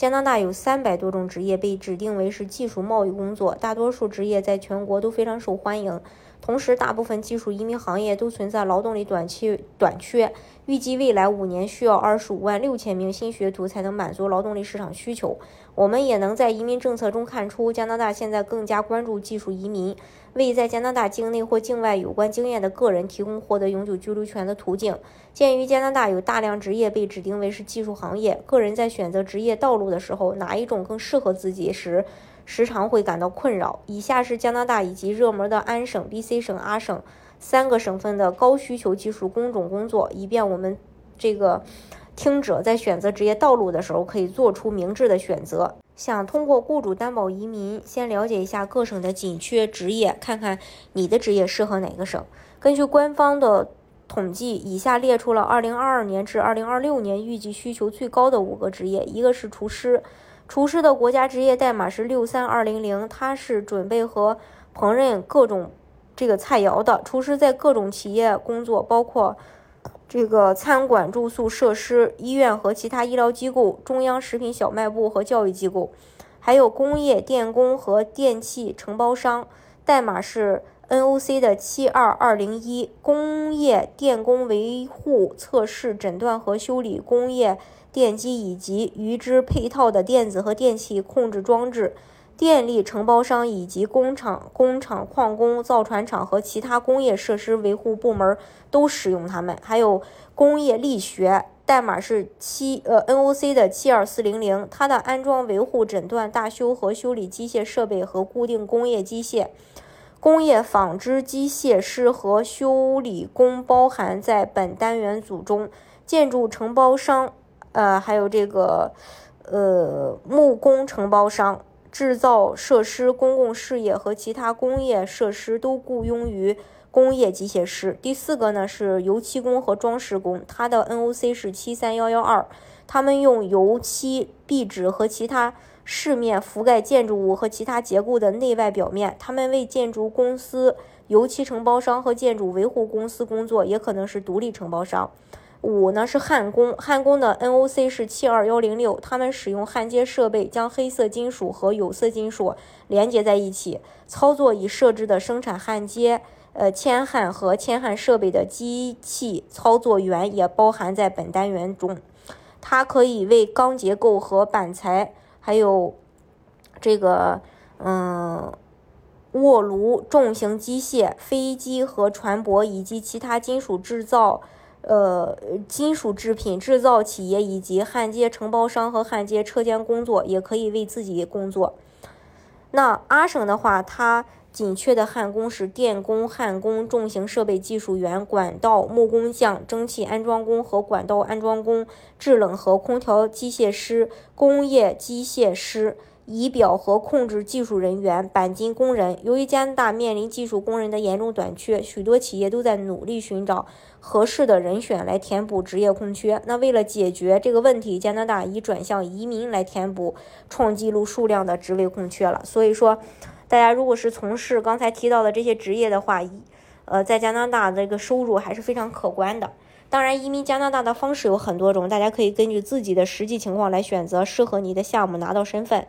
[0.00, 6.00] 加拿大有三百多种职业被指定为是技术贸易工作，大多数职业在全国都非常受欢迎。
[6.50, 10.32] 同时，大部分技术移民行业都存在劳动力短缺短缺。
[10.66, 15.38] 预计未来五年需要二十五万六千名新学徒才能满足劳动力市场需求。
[15.76, 19.94] 我们也能在移民政策中看出，加拿大现在更加关注技术移民，
[20.32, 24.98] 为在加拿大境内或境外有关经验的个人提供获得永久居留权的途径。
[25.32, 32.04] 鉴于加拿大有大量职业被指定为是技术行业，个人在选择职业道路的时候，哪一种更适合自己时，
[32.52, 33.78] 时常会感到困扰。
[33.86, 37.00] 以下是加拿大以及热门的安省、BC 省、阿省
[37.38, 40.76] 三个省份的高需求技术工种工作，以便我们
[41.16, 41.62] 这个
[42.16, 45.76] 听者在选择职业道路的时候可以做出明智的选择。
[45.94, 50.58] 想通过雇主担保移民，先了解一下各省的紧缺职业，看看
[50.94, 52.20] 你的职业适合哪个省。
[52.58, 53.68] 根据官方的
[54.08, 60.02] 统计，以下列出了2022年至2026年预计需求最高的五个职业，一个是厨师。
[60.50, 64.36] 厨师的国家职业代码是六三二零零，他是准备和
[64.74, 65.70] 烹饪各种
[66.16, 67.00] 这个菜肴的。
[67.04, 69.36] 厨师在各种企业工作，包括
[70.08, 75.92] 这个餐馆、住宿设施、医院和其他医疗机构、中央食品小卖部和教育机构，
[76.40, 79.46] 还有工业电工和电器承包商，
[79.84, 82.90] 代码是 NOC 的七二二零一。
[83.00, 87.56] 工业电工维护、测试、诊断和修理工业。
[87.92, 91.96] 电机以及与之配套的电子和电气控制装置，
[92.36, 98.36] 电力承包商以及工厂、工厂、矿工、造船厂和其他工业设施维护部门
[98.70, 99.58] 都使用它们。
[99.60, 100.00] 还有
[100.36, 109.48] 工业力学，代码是七呃 NOC 的七二四零零，它的安装、维护、诊断、大修和修理机械设备和固定工业机械。
[110.20, 115.68] 工业纺织机械师和修理工包含在本单元组中。
[116.06, 117.32] 建筑承包商。
[117.72, 118.90] 呃，还有这个，
[119.44, 126.58] 呃，木工承包商、制造设施、公共事业和其他工业设施都雇佣于
[126.90, 127.98] 工业机械师。
[128.02, 132.46] 第四个呢是油漆工和装饰工，它的 NOC 是七三幺幺二，
[132.86, 139.16] 他们用油漆、壁纸和其他饰面覆盖建筑物和其他结构的内外表面。
[139.18, 140.76] 他们为建筑公司、
[141.08, 145.10] 油漆承包商和建筑维护公司工作，也可能是独立承包商。
[145.62, 152.54] 五呢是焊工，焊工的 NOC 是七二幺零六，他们使用焊接设备将黑色金属和有色金属
[152.88, 161.98] 连接在一起，操作已设置的生产焊接、呃铅焊和铅焊设备的机器操作员也包含在本单元中。
[162.60, 165.94] 它可以为钢结构和板材，还有
[166.80, 167.40] 这个
[167.78, 168.52] 嗯
[169.32, 174.40] 卧炉、重型机械、飞机和船舶以及其他金属制造。
[174.82, 175.36] 呃，
[175.68, 181.74] 金属制品制造企业以及焊接承包商和焊接车间工作也可以为自己工作。
[182.70, 191.86] 那阿省的话，它紧缺的焊工是电工、焊工、重型设备技术员、管道木工匠、蒸汽安装工和管道安装工、
[192.18, 195.96] 制冷和空调机械师、工业机械师。
[196.26, 199.18] 仪表和控制技术人员、钣金工人。
[199.24, 203.66] 由于加拿大面临技术工人的严重短缺，许多企业都在努力寻找
[203.98, 206.40] 合适的人选来填补职业空缺。
[206.46, 210.14] 那为了解决这个问题，加拿大已转向移民来填补
[210.48, 212.40] 创纪录数量的职位空缺了。
[212.44, 212.98] 所以说，
[213.50, 216.22] 大家如果是从事刚才提到的这些职业的话，
[216.84, 219.50] 呃，在加拿大这个收入还是非常可观的。
[219.88, 225.88] 当然，移民加拿大的方式有很多种，大家可以根据自己的实际情况来选择适合你的项目，拿到身份。